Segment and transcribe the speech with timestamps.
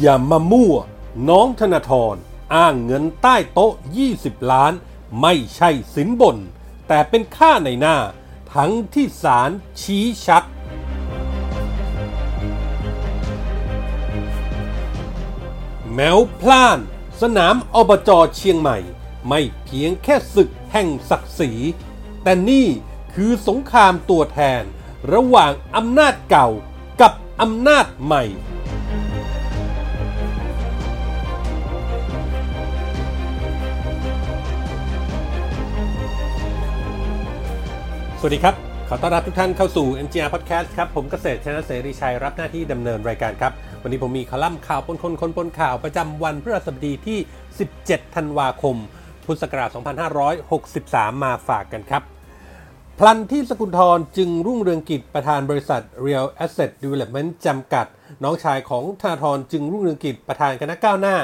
[0.00, 0.74] อย่ามามั่ว
[1.28, 2.16] น้องธนาธร
[2.54, 3.72] อ้างเงินใต้โต๊ะ
[4.12, 4.72] 20 ล้าน
[5.20, 6.36] ไม่ใช่สินบน
[6.88, 7.96] แต่เป็นค่าในหน้า
[8.54, 9.50] ทั้งที่ศาล
[9.80, 10.44] ชี้ชัด
[15.94, 16.78] แมวพล่าน
[17.20, 18.78] สนามอบจเชียงใหม่
[19.28, 21.52] ไม่เพียงแค่ศึกแห่งศักดิ์ศรี
[22.22, 22.66] แต่นี่
[23.14, 24.62] คือสงครามตัวแทน
[25.12, 26.48] ระหว่างอำนาจเก่า
[27.00, 28.24] กับอำนาจใหม่
[38.20, 38.54] สวัสดีครับ
[38.88, 47.18] ขอต้อนรับทุกท่านเข้าสู่ MGR Podcast ครับ ผมเกษตรชนะเสรีชัยรับหน้าที่ดำเนินรายการครับ วันนี้ผมมีคอลัมน์ข่าวปนคนคนปนข่าวประจำวันพฤหัสบดีที่
[47.66, 48.76] 17 ธันวาคม
[49.26, 49.68] พุทธศักราช
[50.46, 52.02] 2563 มาฝากกันครับ
[52.98, 57.86] พลันที่สกุลทรจึงรุ่งเรืองกิจประธานบริษัท Real Asset Development จำกัด
[58.22, 61.16] น้องชายของธนาธรจึงรุ่งเรืองกิจประธานคณะก้าวหน้า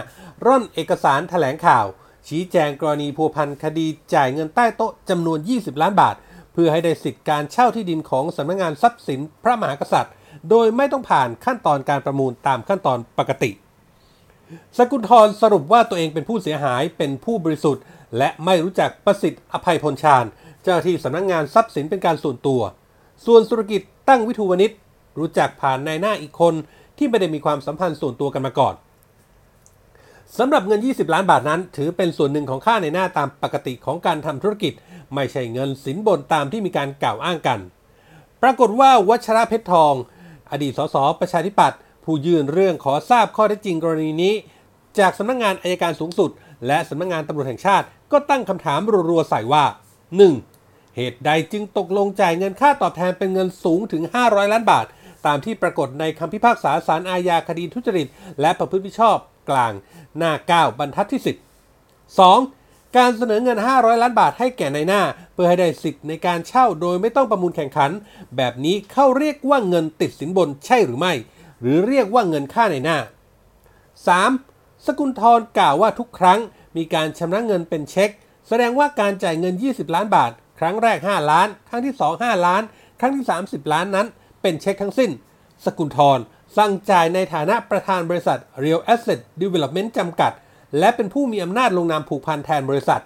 [0.47, 1.87] ร่อนเอกสารแถลงข่าว
[2.29, 6.17] ชี้แจงกรณีพัวพันคดีจ่ายเงินใต้โต๊ะจำนวน 20 ล้านบาท
[6.55, 10.15] เพื่อให้ได้สิทธิ์การเช่าที่ดินของสำนักงานทรัพย์สินพระมหากษัตริย์
[10.51, 13.51] โดยไม่ต้องผ่านขั้นตอนการประมูลตามขั้นตอนปกติ
[14.79, 17.83] สกุลทรสรุปว่าตัวเองเป็นผู้เสียหายเป็นผู้บริสุทธิ์
[18.19, 20.25] และไม่รู้จักประสิทธิ์อภัยพลชาญ
[20.63, 22.61] เจ้าหน้าที่สำนักงงานทรัพย์สินเป็นการส่วนตัว
[23.27, 24.71] ส่วนสุรกิจตั้งวิทูวณิช
[25.19, 26.55] รู้จักผ่านนายหน้าอีกคน
[26.99, 28.75] ที่ไม่ได้มีความสัมพันธ์ส่วนตัวกันมาก่อน
[30.39, 34.73] สำหรับเงิน 20 ล้านบาทนั้น ถือเป็นส่วนหนึ่งของค่าในหน้าตามปกติของการทำธุรกิจ
[35.15, 37.61] ไม่ใช่เงินสินบนตามที่มีการกล่าวอ้างกัน
[38.43, 39.95] ปรากฏว่าวัชระเพชรทอง
[40.51, 44.35] อดีตสสประชาธิปัตย์ผู้ยื่นเรื่องขอทราบข้อเท็จจริงกรณีนี้
[44.99, 46.31] จากสำนักงงานอายการสูงสุด
[46.67, 48.81] และสำนักงงานตำรวจแห่งชาติก็ตั้งคำถาม
[49.11, 49.65] รัวๆใส่ว่า
[50.31, 50.97] 1.
[50.97, 54.87] เหตุใดจึงตกลงจ่ายเงินค่าตอบแทนเป็นเงินสูงถึง 500 ล้านบาท
[55.27, 58.07] ตามที่ปรากฏในคำพิพากษาศาลอาญาคดีทุจริต
[58.41, 59.17] และประพฤติมิชอบ
[59.51, 59.73] กลาง
[60.19, 60.33] หน้า
[60.71, 62.64] 9 บรรทัดที่ 10 2.
[62.97, 67.91] การเสนอเงิน 500 ล้านบาทให้แก่ในายหน้า เพื่อให้ได้สิทธิ์ในการเช่าโดยไม่ต้องประมูลแข่งขัน
[68.37, 71.13] แบบนี้เข้าเรียกว่าเงินติดสินบนใช่หรือไม่
[71.61, 72.99] หรือเรียกว่าเงินค่าในหน้า
[73.73, 74.87] 3.
[74.87, 76.41] สกุลทรกล่าวว่าทุกครั้ง
[76.77, 78.11] มีการชำระเงินเป็นเช็ค
[78.49, 82.63] แสดงว่าการจ่ายเงิน 20 ล้านบาท ครั้งแรก 5 ล้าน ครั้งที่ 2 5 ล้าน
[83.01, 84.07] ครั้งที่ 30 ล้านนั้น
[84.43, 85.11] เป็นเช็คทั้งสิ้น
[85.65, 86.19] สกุลทร
[86.57, 90.33] สั่งจ่ายในฐานะประธานบริษัท Real Asset Development จำกัด
[90.79, 93.03] และเป็นผู้มีอำนาจลงนามผูกพันแทนบริษัท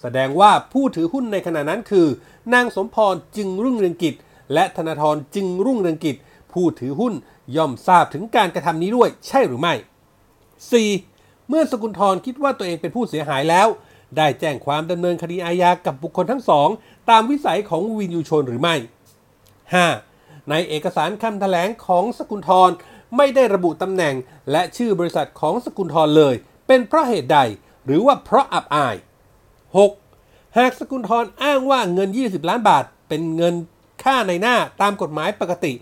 [0.00, 2.06] แสดงว่าผู้ถือหุ้นในขณะนั้นคือ
[2.54, 4.14] นางสมพรจึงรุ่งเรืองกิจ
[4.54, 6.16] และธนาธรจึงรุ่งเรืองกิจ
[6.52, 7.14] ผู้ถือหุ้น
[7.56, 9.74] ย่อมทราบถึงการกระทำนี้ด้วยใช่หรือไม่
[10.80, 11.48] 4.
[11.48, 13.68] เมื่อสกุลทรคิดว่าตัวเองเป็นผู้เสียหายแล้ว
[14.16, 16.68] ได้แจ้งความดำเนินคดีอาญากับบุคคลทั้งสอง
[17.10, 18.74] ตามวิสัยของวินยูชนหรือไม่
[19.62, 20.50] 5.
[20.50, 22.70] ในเอกสารคำแถลงของสกุลทร
[23.16, 24.14] ไม่ได้ระบุตำแหน่ง
[24.50, 26.34] และชื่อบริษัทของสกุลทรเลย
[26.72, 27.38] เป็นเพราะเหตุใด
[27.86, 28.96] หรือว่าเพราะอับอาย
[29.76, 30.58] 6.
[30.58, 33.54] หากสกุลทรอ้างว่าเงิน 20 ล้านบาท เป็นเงิน
[34.04, 35.72] ค่าในหน้าตามกฎหมายปกติ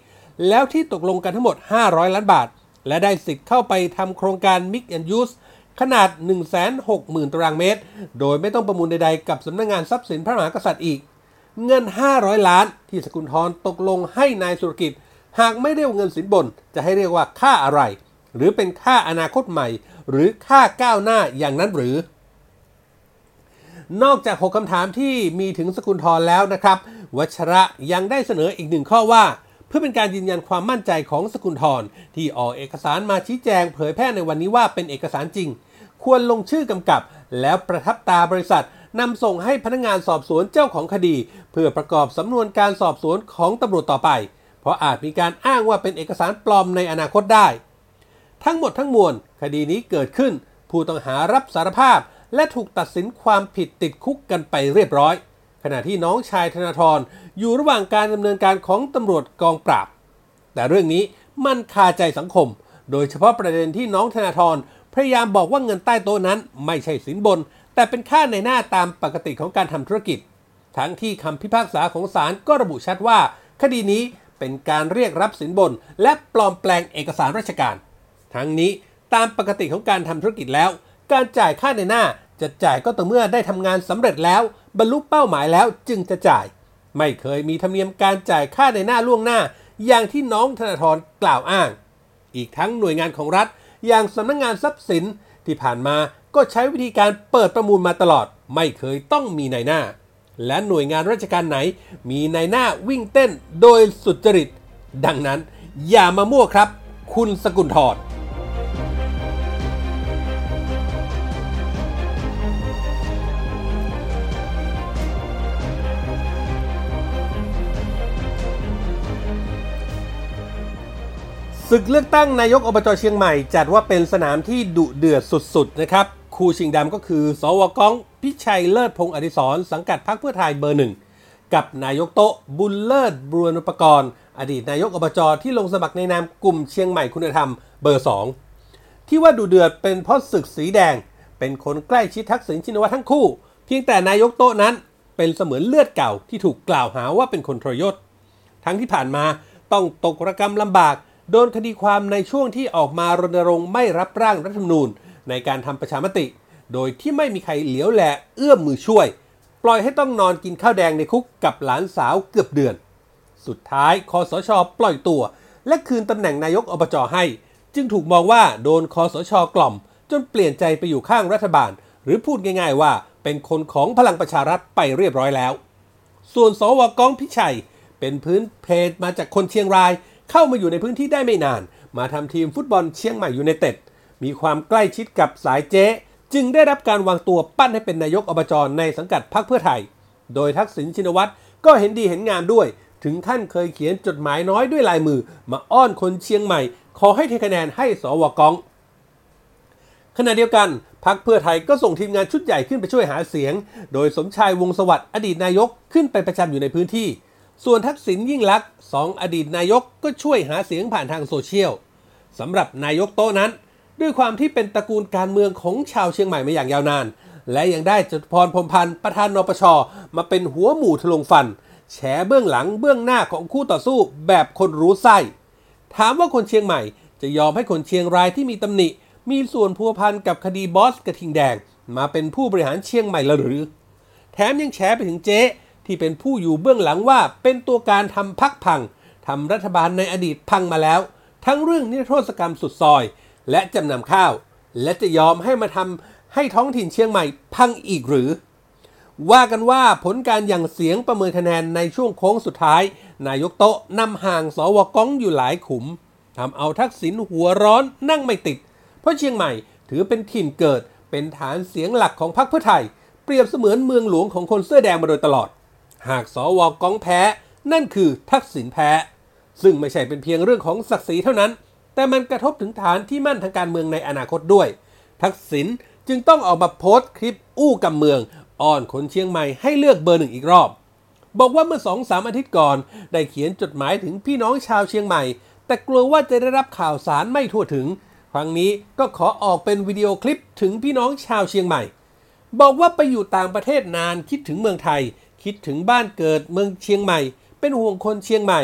[0.49, 2.49] แล้วที่ตกลงกันทั้งหมด 500 ล้านบาท
[2.89, 5.33] และได้สิทธิ์เข้าไปทำโครงการ Mix and Use
[5.81, 6.09] ขนาด
[6.71, 7.81] 160,000 ตารางเมตร
[8.21, 10.99] โดยไม่ต้องประมูลใดๆ กับสำนักงงานทรัพย์สินพระมหากษัตริย์อีก
[11.65, 11.84] เงิน
[12.15, 14.93] 500 ล้าน ที่สกุลทรตกลงให้นายสุรกิจ
[15.41, 17.83] หากไม่เรียกเงินสินบน จะให้เรียกว่าค่าอะไร
[18.37, 19.69] หรือเป็นค่าอนาคตใหม่
[20.11, 21.97] หรือค่าก้าวหน้าอย่างนั้นหรือ
[24.03, 26.79] นอกจาก 6คำถามที่มีถึงสกุลทรแล้วนะครับ
[27.19, 29.25] วัชระยังได้เสนออีกหนึ่งข้อว่า
[29.67, 31.83] เพื่อเป็นการยืนยันความมั่นใจของสกุลทร
[32.15, 35.49] ที่ออกเอกสารมาชี้แจงเผยแพร่ในวันนี้ว่าเป็นเอกสารจริง
[36.03, 37.03] ควรลงชื่อกำกับ
[37.41, 38.65] แล้วประทับตาบริษัท
[39.01, 41.17] นำส่งให้พนักงานสอบสวนเจ้าของคดี
[41.53, 44.11] เพื่อประกอบสำนวนการสอบสวนของตำรวจต่อไป
[44.61, 47.47] เพราะอาจมีการอ้างว่าเป็นเอกสารปลอมในอนาคตได้
[48.45, 50.33] ทั้งหมดทั้งมวลคดีนี้เกิดขึ้น
[50.71, 51.99] ผู้ต้องหารับสารภาพ
[52.34, 55.15] และถูกตัดสินความผิดติดคุกกันไปเรียบร้อย
[55.65, 56.99] ขณะที่น้องชายธนาธร
[57.39, 59.87] อยู่ระหว่างการดำเนินการของตำรวจกองปราบ
[60.54, 61.03] แต่เรื่องนี้
[61.45, 62.48] มันคาใจสังคม
[62.91, 64.57] โดยเฉพาะประเด็นที่น้องธนาธร
[64.95, 67.39] พยายามบอกว่าเงินใต้โต๊ะนั้นไม่ใช่สินบน
[67.75, 70.19] แต่เป็นค่าในหน้าตามปกติของการทำธุรกิจ
[70.77, 73.19] ทั้งที่คำพิพากษาของศาลก็ระบุชัดว่า
[73.63, 74.03] คดีนี้
[74.39, 75.72] เป็นการเรียกรับสินบน
[76.03, 77.75] และปลอมแปลงเอกสารราชการ
[78.34, 78.71] ทั้งนี้
[79.15, 80.71] ตามปกติของการทำธุรกิจแล้ว
[81.12, 82.04] การจ่ายค่าในหน้า
[82.41, 84.42] จะจ่ายก็ต่อเมื่อได้ทำงานสำเร็จแล้ว
[84.78, 86.47] บรรลุเป้าหมายแล้วจึงจะจ่าย
[86.98, 89.38] ไม่เคยมีธรรมเนียมการจ่ายค่าในหน้าล่วงหน้า
[89.86, 91.68] อย่างที่น้องธนาธรกล่าวอ้าง
[92.36, 93.47] อีกทั้งหน่วยงานของรัฐ
[93.86, 95.04] อย่างสำนักงงานทรัพย์สิน
[95.47, 95.97] ที่ผ่านมา
[96.34, 99.80] ก็ใช้วิธีการเปิดประมูลมาตลอด ไม่เคยต้องมีในหน้า
[100.47, 101.59] และหน่วยงานราชการไหน
[102.10, 103.30] มีในหน้าวิ่งเต้น
[103.62, 104.48] โดยสุจริต
[105.06, 105.41] ดังนั้น
[105.91, 106.68] อย่ามามั่วครับ
[107.15, 107.97] คุณสกุลทร
[121.72, 125.22] ศึกเลือกตั้งนายกอบจเชียงใหม่ จัดว่าเป็นสนามที่ดุเดือด
[125.55, 126.07] สุดๆนะครับ
[126.37, 130.93] คู่ชิงดำก็คือ สวก้อง พิชัยเลิศพงศ์อดิศรสังกัดพรรคเพื่อไทยเบอร์หนึ่ง
[131.55, 137.51] กับนายกโตะบุญเลิศบุรณปกรณ์อดีตนายกอบจที่ลงสมัครในนามกลุ่มเชียงใหม่คุณธรรม
[137.83, 138.25] เบอร์สอง
[139.09, 140.95] ที่ว่าดุเดือดเป็นเพราะศึกสีแดง
[141.39, 143.25] เป็นคนใกล้ชิดทักษิณชินวัตรทั้งคู่
[143.66, 144.75] เพียงแต่นายกโตะนั้น
[145.16, 147.95] เป็นเสมือนเลือดเก่าที่ถูกกล่าวหาว่าเป็นคนทรยศ
[148.65, 149.25] ทั้งที่ผ่านมา
[149.73, 150.97] ต้องตกระกรรมลำบาก
[151.30, 154.88] โดนคดีความในช่วงที่ออกมารณรงค์ไม่รับร่างรัฐธรรมนูญ
[155.28, 156.27] ในการทำประชามติ
[156.72, 158.03] โดยที่ไม่มีใครเหลียวแล
[158.36, 159.06] เอื้อมมือช่วย
[159.65, 162.74] ปล่อยให้ต้องนอนกินข้าวแดงในคุกกับหลานสาวเกือบเดือน
[163.47, 165.22] สุดท้ายคอสชปล่อยตัว
[165.68, 167.24] และคืนตำแหน่งนายกอบจให้
[167.74, 169.74] จึงถูกมองว่าโดนคอสชกล่อม
[170.10, 171.71] จนเปลี่ยนใจไปอยู่ข้างรัฐบาล
[172.04, 172.92] หรือพูดง่าย ๆ ว่า
[173.24, 175.53] เป็นคนของพลังประชารัฐไปเรียบร้อยแล้ว
[176.34, 177.54] ส่วนสวก้องพิชัย
[178.00, 179.92] เป็นพื้นเพจมาจากคนเชียงราย
[180.30, 181.62] เข้ามาอยู่ในพื้นที่ได้ไม่นาน
[181.98, 183.74] มาทำทีมฟุตบอลเชียงใหม่ยูไนเต็ด
[184.22, 185.86] มีความใกล้ชิดกับสายเจ๊
[186.34, 189.80] จึงได้รับการวางตัวปั้นให้เป็นนายกอบจในสังกัดพรรคเพื่อไทย
[190.34, 191.30] โดยทักษิณชินวัตร
[191.65, 192.66] ก็เห็นดีเห็นงามด้วย
[193.04, 195.18] ถึงขั้นเคยเขียนจดหมายน้อยด้วยลายมือ
[195.50, 196.60] มาอ้อนคนเชียงใหม่
[196.98, 198.54] ขอให้เทคะแนนให้สวกอง
[200.18, 200.68] ขณะเดียวกัน
[201.04, 203.53] พรรคเพื่อไทยก็ส่งทีมงานชุดใหญ่ขึ้นไปช่วยหาเสียง
[203.92, 207.09] โดยสมชายวงสวัสดิ์อดีตนายกขึ้นไปประจำอยู่ในพื้นที่
[207.65, 211.72] ส่วนทักษิณยิ่งลักษณ์สองอดีตนายกก็ช่วยหาเสียงผ่านทางโซเชียล
[212.39, 213.51] สำหรับนายกโต๊ะนั้น
[214.01, 217.07] ด้วยความที่เป็นตระกูลการเมืองของชาวเชียงใหม่มาอย่างยาวนาน
[217.53, 219.62] และยังได้จตุพรพรมพันธ์ประธานนปช
[220.16, 221.47] มาเป็นหัวหมู่ทะลงฟัน
[221.92, 223.98] แฉเบื้องหลังเบื้องหน้าของคู่ต่อสู้
[224.28, 225.18] แบบคนรู้ไส้
[225.97, 226.80] ถามว่าคนเชียงใหม่
[227.22, 228.89] จะยอมให้คนเชียงรายที่มีตำหนิ
[229.30, 231.56] มีส่วนพัวพันกับคดีบอสกระทิงแดง
[231.97, 233.63] มาเป็นผู้บริหารเชียงใหม่ลหรือ
[234.34, 235.41] แถมยังแฉไปถึงเจ๊
[235.86, 238.80] ที่เป็นผู้อยู่เบื้องหลังว่าเป็นตัวการทำพักพัง
[239.27, 241.00] ทำรัฐบาลในอดีตพังมาแล้ว
[241.47, 243.03] ทั้งเรื่องนิรโทษกรรมสุดซอย
[243.50, 244.32] และจำนำข้าว
[244.82, 247.24] และจะยอมให้มาทำให้ท้องถิ่นเชียงใหม่
[247.54, 248.28] พังอีกหรือ
[249.30, 252.82] ว่ากันว่าผลการอย่างเสียงประเมินคะแนนในช่วงโค้งสุดท้าย
[253.27, 255.84] นายกโตะนำห่างสวก้องอยู่หลายขุม
[256.38, 258.59] ทำเอาทักษิณหัวร้อนนั่งไม่ติด
[259.00, 259.50] เพราะเชียงใหม่
[259.90, 260.80] ถือเป็นถิ่นเกิด
[261.11, 262.82] เป็นฐานเสียงหลักของพรรคเพื่อไทย
[263.25, 265.49] เปรียบเสมือนเมืองหลวงของคนเสื้อแดงมาโดยตลอด
[266.09, 267.21] หากสวก้องแพ้
[267.73, 268.91] นั่นคือทักษิณแพ้
[269.62, 271.50] ซึ่งไม่ใช่เป็นเพียงเรื่องของศักดิ์ศรีเท่านั้น
[271.95, 274.69] แต่มันกระทบถึงฐานที่มั่นทางการเมืองในอนาคตด้วย
[275.23, 275.67] ทักษิณ
[276.09, 278.21] จึงต้องออกมาโพสต์คลิปอู้กำเมือง
[278.62, 280.71] อ้อนคนเชียงใหม่ให้เลือกเบอร์หนึ่งอีกรอบ
[281.38, 282.76] บอกว่าเมื่อสองสามอาทิตย์ก่อน
[283.12, 285.23] ได้เขียนจดหมายถึงพี่น้องชาวเชียงใหม่
[285.67, 287.87] แต่กลัวว่าจะได้รับข่าวสารไม่ทั่วถึง
[288.33, 291.83] ครั้งนี้ก็ขอออกเป็นวิดีโอคลิปถึงพี่น้องชาวเชียงใหม่
[292.61, 295.02] บอกว่าไปอยู่ต่างประเทศนานคิดถึงเมืองไทย
[295.45, 297.21] คิดถึงบ้านเกิดเมืองเชียงใหม่
[297.61, 298.61] เป็นห่วงคนเชียงใหม่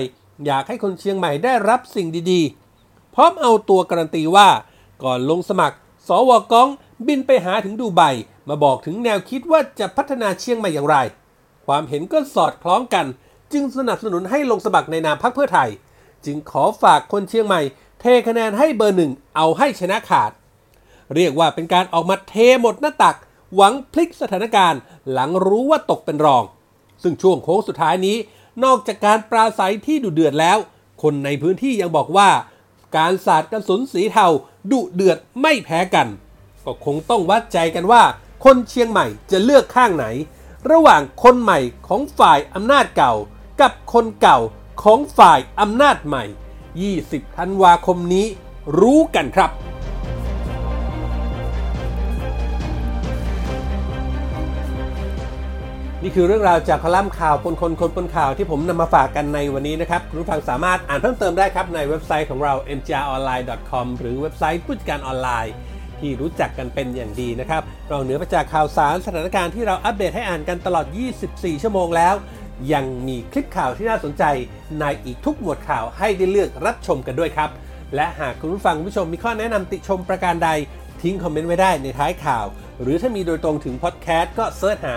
[0.46, 4.48] อยากให้คนเชียงใหม่ได้รับสิ่งดีๆ พร้อมเอาตัวการันตีว่า
[5.02, 5.76] ก่อนลงสมัคร
[6.08, 6.68] สวก้อง
[7.06, 8.02] บินไปหาถึงดูไบ
[8.48, 10.96] มาบอกถึงแนวคิดว่าจะพัฒนาเชียงใหม่อย่างไร
[11.66, 13.06] ความเห็นก็สอดคล้องกัน
[13.52, 15.70] จึงสนับสนุนให้ลงสมัครในนามพรรคเพื่อไทย
[16.24, 17.60] จึงขอฝากคนเชียงใหม่
[18.00, 20.30] เทคะแนนให้เบอร์หนึ่งเอาให้ชนะขาด
[21.14, 23.16] เรียกว่าเป็นการออกมาเทหมดหน้าตัก
[23.54, 24.80] หวังพลิกสถานการณ์
[25.10, 26.44] หลังรู้ว่าตกเป็นรอง
[27.02, 28.16] ซึ่งช่วงโค้งสุดท้ายนี้
[28.64, 30.58] นอกจากการปราศัยที่ดุเดือดแล้ว
[31.02, 32.30] คนในพื้นที่ยังบอกว่า
[32.96, 34.26] การสาดกระสุนสีเทา
[34.70, 36.08] ดุเดือดไม่แพ้กัน
[36.64, 38.02] ก็คงต้องวัดใจกันว่า
[38.44, 40.06] คนเชียงใหม่จะเลือกข้างไหน
[40.70, 43.14] ระหว่างคนใหม่ของฝ่ายอำนาจเก่า
[43.60, 44.38] กับคนเก่า
[44.82, 46.24] ของฝ่ายอำนาจใหม่
[46.80, 48.26] 20 ธันวาคมนี้
[48.80, 49.50] รู้กันครับ
[56.06, 65.52] นี่คือเรื่องราวจากคอลัมน์ข่าวคนคนคนปนข่าวที่ผมนำมาฝากกันในวันนี้นะครับคุณผู้ฟังสามารถอ่านเพิ่มเติมได้ครับในเว็บไซต์ของเรา mgronline.com หรือเว็บไซต์ผู้จัดการออนไลน์
[66.00, 70.86] ที่รู้จักกันเป็นอย่างดีนะครับนอกเหนือไปจากข่าวสารสถานการณ์ที่เราอัปเดตให้อ่านกันตลอด
[71.24, 72.14] 24 ชั่วโมงแล้ว
[72.72, 74.24] ยังมีคลิปข่าวที่น่าสนใจ
[74.80, 77.50] ในอีกทุกหมวดข่าวให้ได้เลือกรับชมกันด้วยครับ
[77.94, 80.50] และหากคุณผู้ฟังคุณผู้ชมมีข้อแนะนำติชมประการใด
[81.02, 82.46] ทิ้งคอมเมนต์ไว้ได้ในท้ายข่าว
[82.82, 84.96] หรือถ้ามีโดยตรงถึงพอดแคสต์ก็เสิร์ชหา